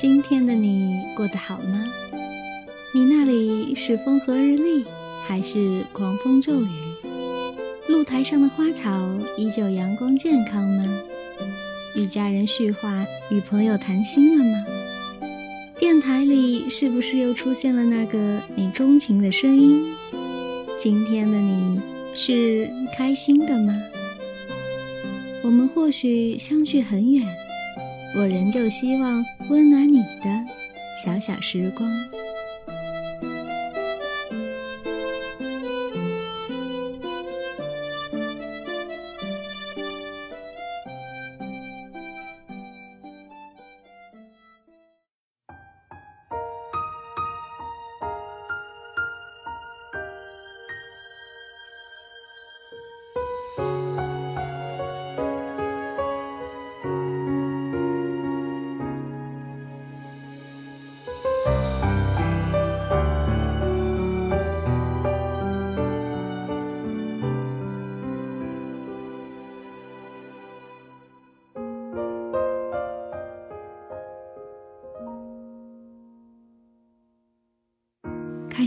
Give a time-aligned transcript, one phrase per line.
[0.00, 1.84] 今天的你过得好吗？
[2.94, 4.84] 你那里是风和日丽，
[5.26, 6.68] 还是狂风骤雨？
[7.88, 10.84] 露台上的花草依旧阳光健康吗？
[11.96, 14.64] 与家人叙话，与朋友谈心了吗？
[15.76, 19.92] 电台里是不是又出现了那个你钟情的声音？
[20.80, 21.80] 今天的你
[22.14, 23.74] 是开心的吗？
[25.42, 27.26] 我们或许相距很远，
[28.14, 30.46] 我仍旧希望温暖你的
[31.04, 31.88] 小小时光。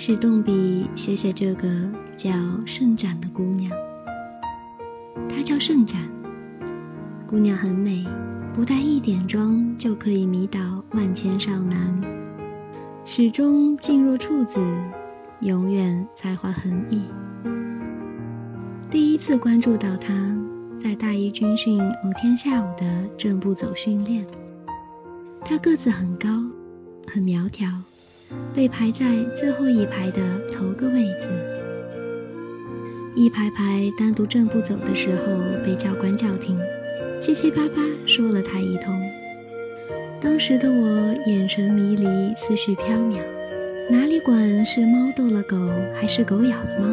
[0.03, 1.69] 始动笔写写这个
[2.17, 2.31] 叫
[2.65, 3.71] 盛展的姑娘。
[5.29, 6.01] 她叫盛展，
[7.27, 8.03] 姑娘很美，
[8.51, 12.01] 不带一点妆就可以迷倒万千少男，
[13.05, 14.59] 始终静若处子，
[15.41, 17.03] 永远才华横溢。
[18.89, 20.35] 第一次关注到她，
[20.83, 24.25] 在大一军训某天下午的正步走训练，
[25.45, 26.27] 她个子很高，
[27.05, 27.69] 很苗条。
[28.53, 29.05] 被排在
[29.37, 31.27] 最后一排的头个位子，
[33.15, 36.57] 一排排单独正步走的时候，被教官叫停，
[37.19, 38.93] 七七八八说了他一通。
[40.21, 43.19] 当时的我眼神迷离，思绪飘渺，
[43.89, 45.57] 哪里管是猫逗了狗，
[45.95, 46.87] 还是狗咬了猫？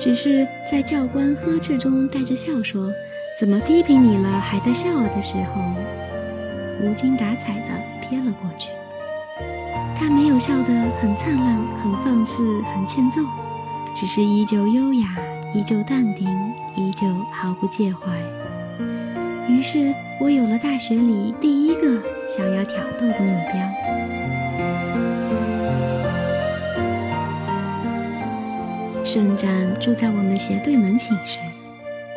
[0.00, 2.92] 只是在教官呵斥中带着笑说
[3.38, 5.62] ：“怎么批评你了还在笑？”的时候，
[6.82, 7.72] 无精打采的
[8.08, 8.68] 瞥了过去。
[9.96, 13.22] 他没有笑得很灿烂、很放肆、很欠揍，
[13.94, 15.06] 只是依旧优雅、
[15.54, 16.28] 依旧淡定、
[16.74, 18.12] 依旧毫不介怀。
[19.48, 23.60] 于是我有了大学里第一个想要挑逗的目标。
[29.04, 31.38] 盛展住在我们斜对门寝室，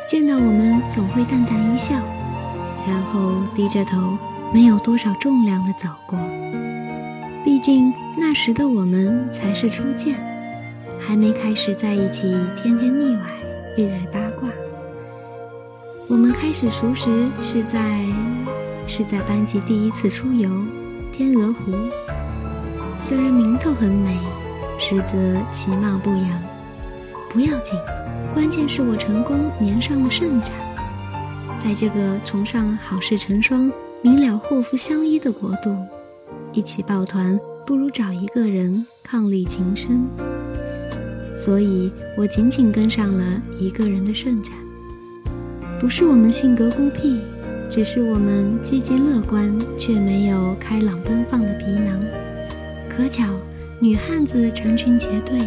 [0.07, 1.95] 见到我们总会淡淡一笑，
[2.87, 4.17] 然后低着头，
[4.53, 6.17] 没有多少重量的走过。
[7.47, 10.19] 毕竟那时的我们才是初见，
[10.99, 12.23] 还没开始在一起
[12.57, 13.21] 天天腻歪，
[13.77, 14.49] 日日八卦。
[16.09, 17.05] 我们开始熟识
[17.41, 18.03] 是在
[18.85, 20.49] 是在班级第一次出游
[21.13, 21.71] 天鹅湖，
[23.07, 24.19] 虽然名头很美，
[24.77, 26.43] 实则其貌不扬。
[27.29, 27.79] 不要紧，
[28.33, 30.51] 关键是我成功粘上了圣展。
[31.63, 33.71] 在这个崇尚好事成双、
[34.01, 35.73] 明了祸福相依的国度。
[36.57, 40.01] 一起抱团，不如找一个人伉俪情深。
[41.45, 44.55] 所以我紧紧跟上了一个人的顺展。
[45.79, 47.19] 不是我们性格孤僻，
[47.69, 51.95] 只是我们积极乐观，却没有开朗奔放的皮囊。
[52.89, 53.23] 可巧，
[53.79, 55.37] 女汉子成群结队，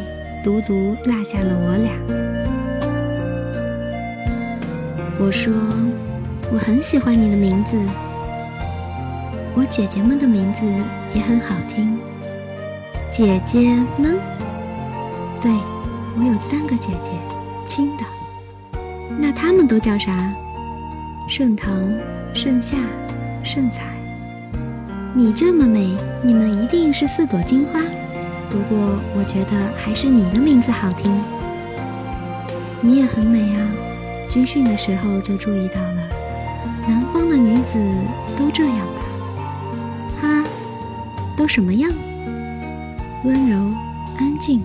[0.44, 1.91] 独独落下了我俩。
[5.19, 5.53] 我说，
[6.53, 7.77] 我很喜欢你的名字。
[9.55, 10.61] 我姐姐们的名字
[11.12, 11.99] 也很好听，
[13.12, 14.16] 姐姐们，
[15.41, 15.50] 对
[16.16, 17.11] 我有三个姐姐，
[17.66, 18.05] 亲的。
[19.19, 20.33] 那她们都叫啥？
[21.28, 21.83] 盛唐、
[22.33, 22.77] 盛夏、
[23.43, 23.81] 盛彩。
[25.15, 27.81] 你这么美，你们一定是四朵金花。
[28.49, 28.78] 不过
[29.16, 31.12] 我觉得还是你的名字好听。
[32.81, 33.69] 你也很美啊，
[34.28, 36.09] 军训的时候就注意到了。
[36.86, 37.78] 南方的女子
[38.36, 39.00] 都这样吧？
[41.41, 41.91] 都什么样？
[43.25, 43.57] 温柔、
[44.19, 44.60] 安静。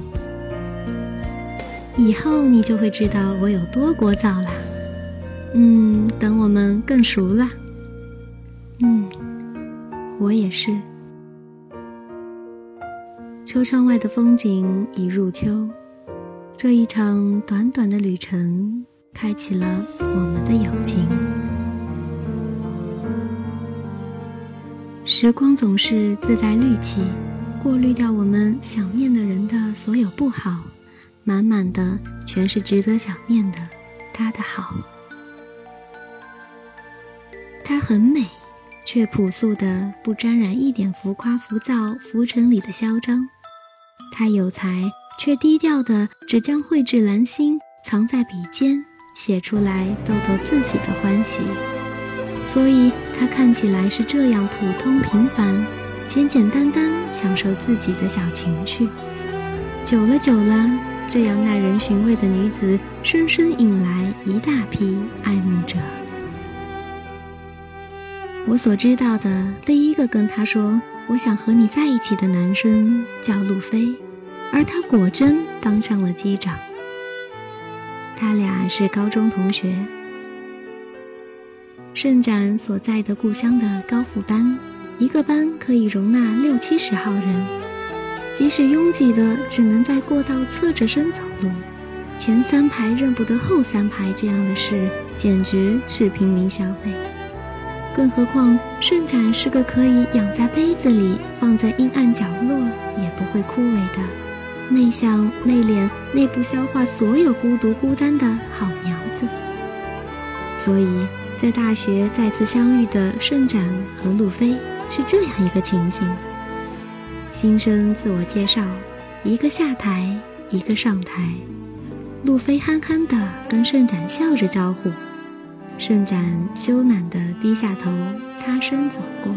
[1.96, 4.52] 以后你就会知道我有多聒噪啦。
[5.54, 7.48] 嗯，等我们更熟了。
[8.82, 9.08] 嗯，
[10.20, 10.70] 我也是。
[13.46, 15.70] 车窗外的风景已入秋，
[16.58, 19.66] 这一场短短的旅程开启了
[19.98, 21.08] 我们的友情。
[25.08, 27.00] 时光总是自带滤器，
[27.62, 30.64] 过滤掉我们想念的人的所有不好，
[31.24, 33.60] 满满的全是值得想念的
[34.12, 34.74] 他的好。
[37.64, 38.26] 她很美，
[38.84, 41.76] 却朴素的不沾染一点浮夸浮躁
[42.12, 43.30] 浮尘里的嚣张。
[44.12, 48.84] 他有才，却低调的只将绘制兰心藏在笔尖，
[49.16, 51.42] 写出来逗逗自己的欢喜。
[52.46, 55.66] 所以他看起来是这样普通平凡，
[56.08, 58.88] 简简单单享受自己的小情趣。
[59.84, 60.70] 久了久了，
[61.10, 65.76] 这样耐人寻味的女子，深深引来一大批爱慕者。
[68.48, 73.96] 我所知道的第一个跟他说我想和你在一起的男生叫路飞，
[74.52, 76.56] 而他果真当上了机长。
[78.18, 79.76] 他俩是高中同学。
[81.96, 84.60] 盛展所在的故乡的高复班，
[85.00, 87.48] 一个班可以容纳六七十号人，
[88.38, 91.50] 即使拥挤的只能在过道侧着身走路，
[92.20, 96.92] 前三排认不得后三排这样的事，简直是平民消费。
[97.96, 102.60] 更何况盛展是个可以养在杯子里，放在阴暗角落
[103.02, 104.04] 也不会枯萎的
[104.70, 109.26] 内向、内敛、内部消化所有孤独孤单的好苗子，
[110.66, 111.08] 所以。
[111.42, 113.62] 在大学再次相遇的顺展
[113.96, 114.58] 和路飞
[114.90, 116.08] 是这样一个情形：
[117.34, 118.64] 新生自我介绍，
[119.24, 120.18] 一个下台，
[120.50, 121.24] 一个上台。
[122.24, 123.16] 路飞憨憨的
[123.50, 124.90] 跟顺展笑着招呼，
[125.78, 126.24] 顺展
[126.56, 127.92] 羞赧的低下头
[128.38, 129.32] 擦身走过，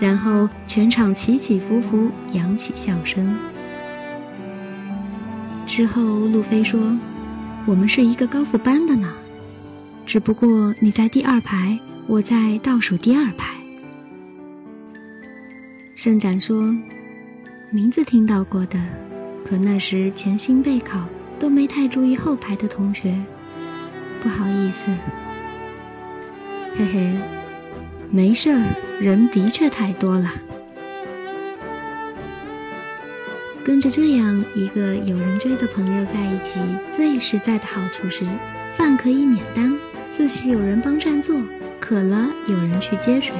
[0.00, 3.36] 然后全场起起伏伏扬起笑声。
[5.66, 6.96] 之后，路飞说
[7.66, 9.12] ：“我们是一个高复班的呢。”
[10.08, 13.54] 只不过你在第二排，我在倒数第二排。
[15.94, 16.74] 盛展说
[17.70, 18.80] ：“名字听到过的，
[19.44, 21.06] 可那时潜心备考，
[21.38, 23.14] 都没太注意后排的同学，
[24.22, 24.96] 不好意思。”
[26.74, 27.12] 嘿嘿，
[28.10, 28.58] 没事，
[29.02, 30.32] 人的确太多了。
[33.62, 36.58] 跟着这样一个有人追的朋友在一起，
[36.96, 38.24] 最实在的好处是，
[38.78, 39.70] 饭可以免单。
[40.10, 41.40] 自习有人帮占座，
[41.78, 43.32] 渴了有人去接水。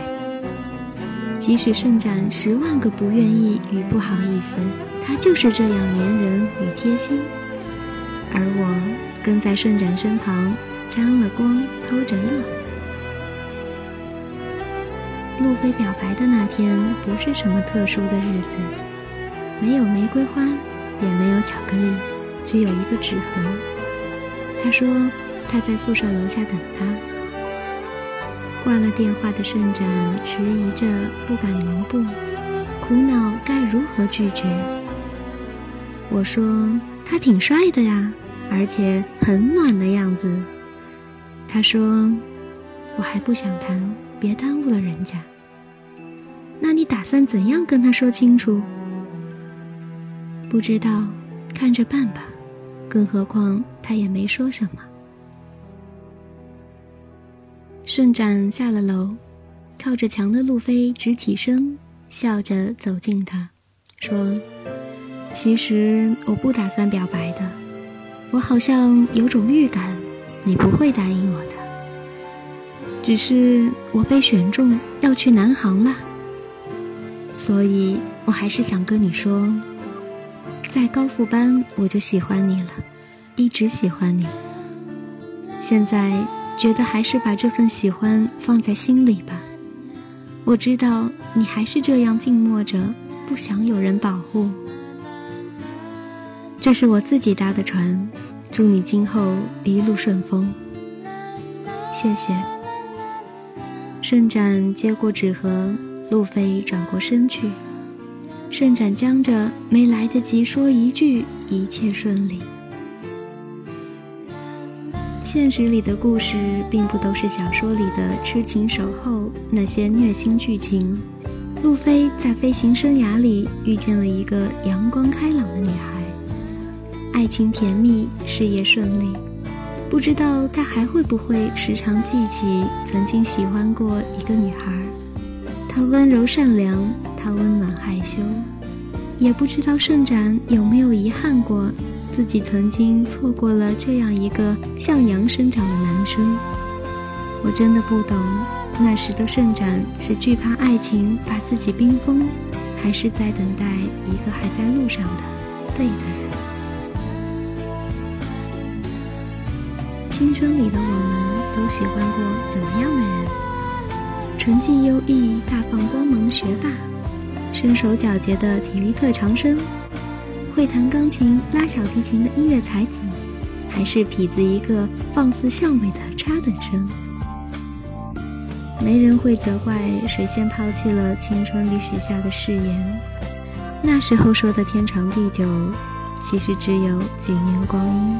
[1.40, 4.56] 即使盛展十万个不愿意与不好意思，
[5.04, 7.20] 他就是这样粘人与贴心。
[8.32, 10.54] 而我跟在盛展身旁，
[10.88, 12.30] 沾了光，偷着乐。
[15.40, 18.48] 路飞表白的那天不是什么特殊的日子，
[19.60, 21.92] 没有玫瑰花，也没有巧克力，
[22.44, 23.42] 只有一个纸盒。
[24.62, 24.86] 他说。
[25.50, 26.86] 他在宿舍楼下等他。
[28.64, 29.86] 挂了电话的盛展
[30.22, 30.86] 迟疑着
[31.26, 32.04] 不敢挪步，
[32.80, 34.44] 苦恼该如何拒绝。
[36.10, 36.68] 我说
[37.04, 38.12] 他挺帅的呀，
[38.50, 40.30] 而且很暖的样子。
[41.48, 42.10] 他说
[42.96, 45.14] 我还不想谈，别耽误了人家。
[46.60, 48.60] 那你打算怎样跟他说清楚？
[50.50, 51.04] 不知道，
[51.54, 52.22] 看着办吧。
[52.88, 54.82] 更何况他也没说什么。
[57.88, 59.16] 顺展下了楼，
[59.82, 61.78] 靠着墙的路飞直起身，
[62.10, 63.48] 笑着走近他，
[63.98, 64.34] 说
[65.34, 67.50] ：“其实我不打算表白的，
[68.30, 69.96] 我好像有种预感，
[70.44, 71.52] 你不会答应我的。
[73.02, 75.94] 只是我被选中要去南航了，
[77.38, 79.50] 所以我还是想跟你说，
[80.70, 82.70] 在高复班我就喜欢你了，
[83.34, 84.26] 一直喜欢你。
[85.62, 86.22] 现在。”
[86.58, 89.40] 觉得还是把这份喜欢放在心里吧。
[90.44, 92.78] 我知道你还是这样静默着，
[93.28, 94.50] 不想有人保护。
[96.60, 98.10] 这是我自己搭的船，
[98.50, 100.52] 祝你今后一路顺风。
[101.92, 102.32] 谢谢。
[104.02, 105.72] 盛展接过纸盒，
[106.10, 107.48] 路飞转过身去。
[108.50, 112.40] 盛展僵着，没来得及说一句一切顺利。
[115.28, 116.38] 现实里的故事
[116.70, 120.98] 并不都是小说里的痴情守候，那些虐心剧情。
[121.62, 126.02] 路飞在飞行生涯里遇见了一个阳光开朗的女孩，
[127.12, 129.14] 爱情甜蜜，事业顺利。
[129.90, 134.72] 不知道他还会不会时常记起曾经喜欢过一个女孩，
[135.68, 136.82] 她温柔善良，
[137.18, 138.16] 她温暖害羞。
[139.18, 141.70] 也不知道盛展有没有遗憾过。
[142.18, 146.36] 自己曾经错过了这样一个向阳生长的男生，
[147.44, 148.18] 我真的不懂，
[148.80, 152.28] 那时的盛展是惧怕爱情把自己冰封，
[152.82, 153.64] 还是在等待
[154.04, 155.22] 一个还在路上的
[155.76, 156.28] 对的人？
[160.10, 162.18] 青春里的我们都喜欢过
[162.52, 163.28] 怎么样的人？
[164.38, 166.68] 成绩优异、大放光芒的学霸，
[167.52, 169.56] 身手矫捷的体育特长生，
[170.58, 172.90] 会弹钢琴、拉小提琴的音乐才子，
[173.70, 176.84] 还是痞子一个放肆巷尾的差等生？
[178.82, 183.00] 没人会责怪谁先抛弃了青春里许下的誓言。
[183.84, 185.46] 那时候说的天长地久，
[186.24, 188.18] 其实只有几年光阴。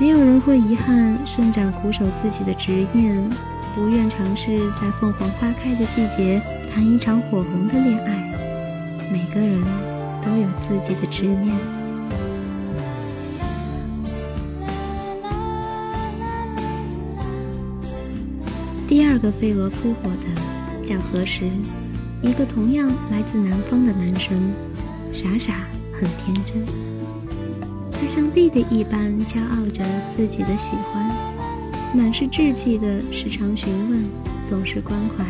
[0.00, 3.22] 没有人会遗憾盛展苦守自己的执念，
[3.74, 6.40] 不愿尝试在凤凰花开的季节
[6.72, 8.16] 谈一场火红的恋爱。
[9.12, 9.62] 每个人
[10.24, 11.56] 都有自己的执念。
[18.86, 21.44] 第二个飞蛾扑火的叫何时。
[22.22, 24.52] 一个同样来自南方的男生，
[25.10, 26.66] 傻傻很天真。
[27.92, 29.82] 他像弟弟一般骄傲着
[30.14, 31.10] 自己的喜欢，
[31.94, 34.04] 满是稚气的时常询问，
[34.46, 35.24] 总是关怀。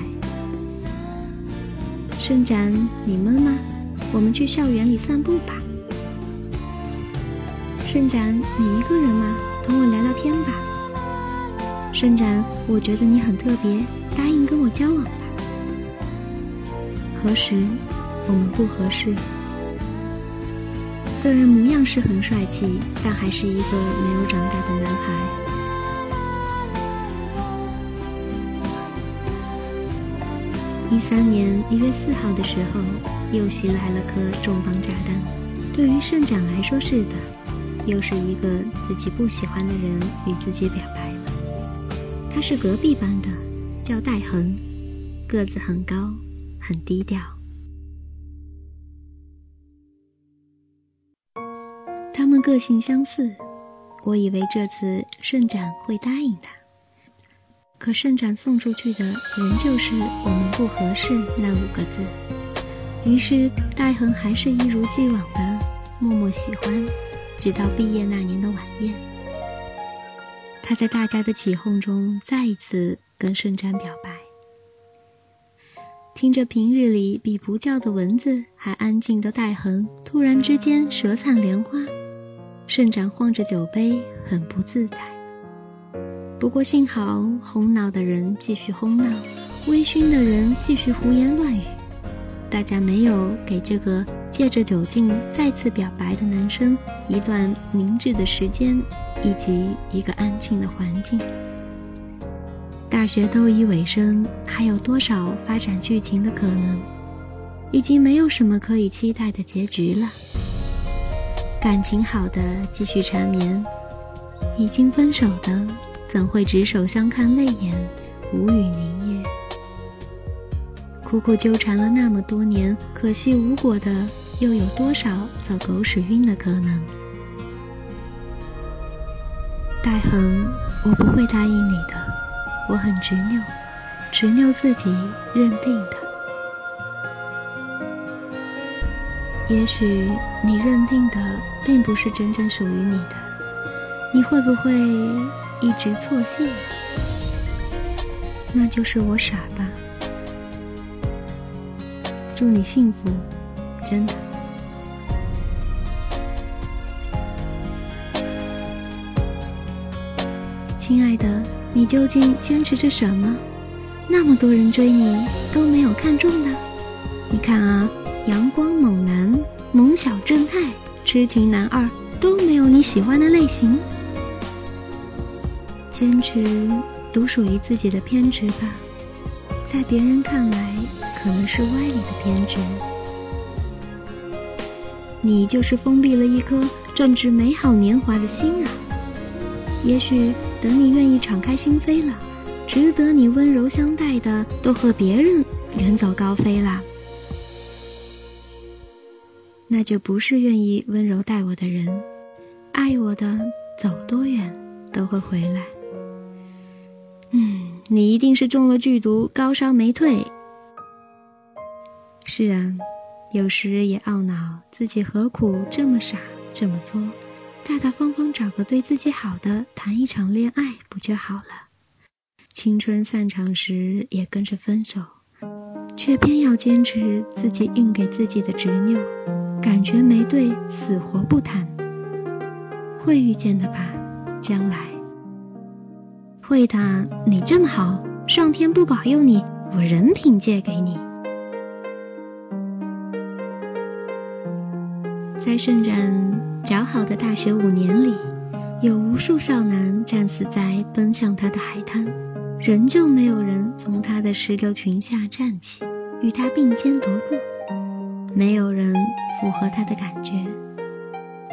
[2.19, 2.73] 盛展，
[3.05, 3.53] 你闷吗？
[4.13, 5.55] 我们去校园里散步吧。
[7.87, 9.35] 盛展，你一个人吗？
[9.65, 10.53] 同我聊聊天吧。
[11.93, 13.85] 盛展，我觉得你很特别，
[14.17, 15.11] 答应跟我交往吧。
[17.23, 17.55] 何时
[18.27, 19.15] 我们不合适？
[21.17, 25.40] 虽然模样是很帅气，但还是一个没有长大的男孩。
[30.91, 32.81] 一三年一月四号的时候，
[33.33, 35.73] 又袭来了颗重磅炸弹。
[35.73, 37.15] 对于盛展来说是的，
[37.87, 41.33] 又是一个自己不喜欢的人与自己表白了。
[42.31, 43.29] 他是隔壁班的，
[43.85, 44.57] 叫戴恒，
[45.29, 45.95] 个子很高。
[46.63, 47.19] 很低调。
[52.13, 53.35] 他们个性相似，
[54.05, 56.51] 我以为这次盛展会答应他，
[57.81, 59.03] 可盛展送出去的
[59.39, 62.05] 仍旧是“我们不合适”那五个字。
[63.07, 65.59] 于是戴恒还是一如既往的
[65.99, 66.87] 默默喜欢，
[67.39, 68.93] 直到毕业那年的晚宴，
[70.63, 74.11] 他在大家的起哄中再一次跟盛展表白。
[76.15, 81.79] 听着平日里比不叫的蚊子还安静的戴恒，突然之间舌灿莲花，
[82.67, 85.20] 盛展晃着酒杯，很不自在。
[86.41, 89.05] 不过幸好哄闹的人继续哄闹，
[89.67, 91.61] 微醺的人继续胡言乱语，
[92.49, 96.75] 大家没有给这个借着酒劲再次表白的男生
[97.09, 98.83] 一段凝滞的时间，
[99.23, 101.21] 以及一个安静的环境。
[102.89, 106.81] 大学都已尾声，还有多少发展剧情的可能？
[107.71, 110.11] 已经没有什么可以期待的结局了。
[111.61, 112.41] 感情好的
[112.73, 113.63] 继续缠绵，
[114.57, 115.69] 已经分手的
[116.13, 117.73] 怎会执手相看泪眼，
[118.33, 119.25] 无语凝噎？
[121.05, 124.09] 苦苦纠缠了那么多年，可惜无果的
[124.41, 125.09] 又有多少
[125.49, 126.81] 走狗屎运的可能？
[129.85, 130.47] 戴恒，
[130.85, 131.95] 我不会答应你的。
[132.69, 133.43] 我很执拗，
[134.11, 134.91] 执拗自己
[135.33, 135.97] 认定的。
[139.49, 140.11] 也许
[140.45, 141.17] 你认定的
[141.65, 143.17] 并不是真正属于你的，
[144.13, 144.73] 你会不会
[145.61, 146.49] 一直错信？
[148.53, 149.67] 那就是我傻吧。
[152.35, 153.11] 祝你幸福，
[153.87, 154.15] 真的。
[160.79, 161.43] 亲爱的。
[161.73, 163.37] 你究竟坚持着什么？
[164.09, 166.51] 那么多人追你都没有看中的？
[167.31, 167.89] 你看啊，
[168.27, 169.39] 阳光猛男、
[169.71, 170.57] 萌小正太、
[171.05, 171.89] 痴情男二
[172.19, 173.79] 都没有你喜欢的类型。
[176.01, 176.67] 坚持
[177.13, 178.73] 独属于自己的偏执吧，
[179.71, 180.75] 在别人看来
[181.23, 182.57] 可能是歪理的偏执。
[185.21, 188.73] 你就是封闭了一颗正值美好年华的心啊。
[189.85, 192.19] 也许等你愿意敞开心扉了，
[192.67, 195.45] 值得你温柔相待的都和别人
[195.77, 196.81] 远走高飞了，
[199.69, 201.87] 那就不是愿意温柔待我的人。
[202.73, 203.39] 爱我的
[203.83, 204.51] 走多远
[204.91, 205.67] 都会回来。
[207.33, 210.27] 嗯，你一定是中了剧毒，高烧没退。
[212.25, 212.75] 是啊，
[213.33, 216.19] 有时也懊恼自己何苦这么傻，
[216.53, 217.01] 这么作。
[217.65, 221.69] 大大方方找个对自己好的，谈一场恋爱不就好了？
[222.53, 225.01] 青春散场时也跟着分手，
[225.97, 228.99] 却偏要坚持自己硬给自己的执拗，
[229.63, 231.69] 感觉没对，死活不谈。
[232.99, 233.79] 会遇见的吧，
[234.43, 234.90] 将来
[236.51, 236.77] 会的。
[237.25, 240.99] 你这么好，上天不保佑你，我人品借给你。
[245.47, 248.17] 在盛展较好的大学五年里，
[248.83, 252.05] 有无数少男战死在奔向他的海滩，
[252.59, 255.85] 仍旧没有人从他的石榴裙下站起，
[256.21, 257.37] 与他并肩踱步，
[258.35, 258.93] 没有人
[259.41, 260.33] 符合他的感觉。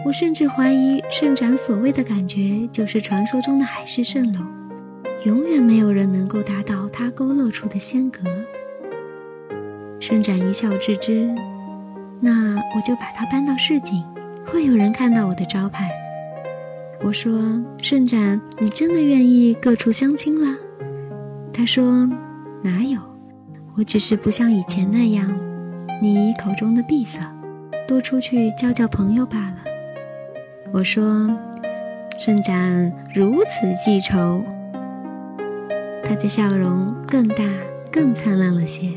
[0.04, 4.44] 我甚至怀疑，盛展所谓的感觉，就是传说中的海市蜃楼，
[5.28, 8.22] 永远没有人能够达到他勾勒出的仙格。
[10.00, 11.36] 盛展一笑置之。
[12.22, 14.06] 那我就把它搬到市井，
[14.46, 15.92] 会有人看到我的招牌。
[17.04, 20.58] 我说：“盛展，你真的愿意各处相亲了？”
[21.54, 22.10] 他说
[22.64, 22.98] ：“哪有，
[23.78, 25.38] 我只是不像以前那样，
[26.02, 27.20] 你口中的闭塞，
[27.86, 29.58] 多出去交交朋友罢了。”
[30.72, 31.30] 我说
[32.18, 34.42] ：“盛展如此记仇。”
[36.08, 37.44] 他的笑容更大、
[37.92, 38.88] 更灿烂了些。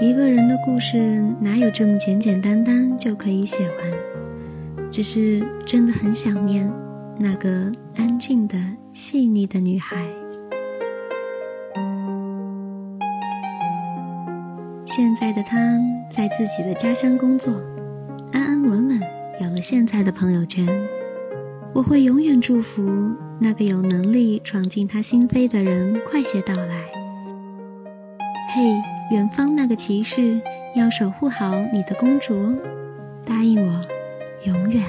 [0.00, 4.90] 一个人的故事哪有这么简简单单就可以写完？
[4.90, 6.72] 只是真的很想念
[7.18, 8.56] 那个安静的、
[8.92, 9.96] 细腻的女孩。
[14.84, 15.58] 现在的她
[16.16, 17.52] 在自己的家乡工作，
[18.32, 19.00] 安安稳稳，
[19.40, 20.66] 有了现在的朋友圈。
[21.76, 22.82] 我会永远祝福
[23.38, 26.86] 那个有能力闯进他心扉的人快些到来。
[28.54, 28.62] 嘿。
[29.12, 30.40] 远方那个骑士
[30.74, 32.56] 要守护好你的公主哦，
[33.24, 33.80] 答应我，
[34.44, 34.82] 永远。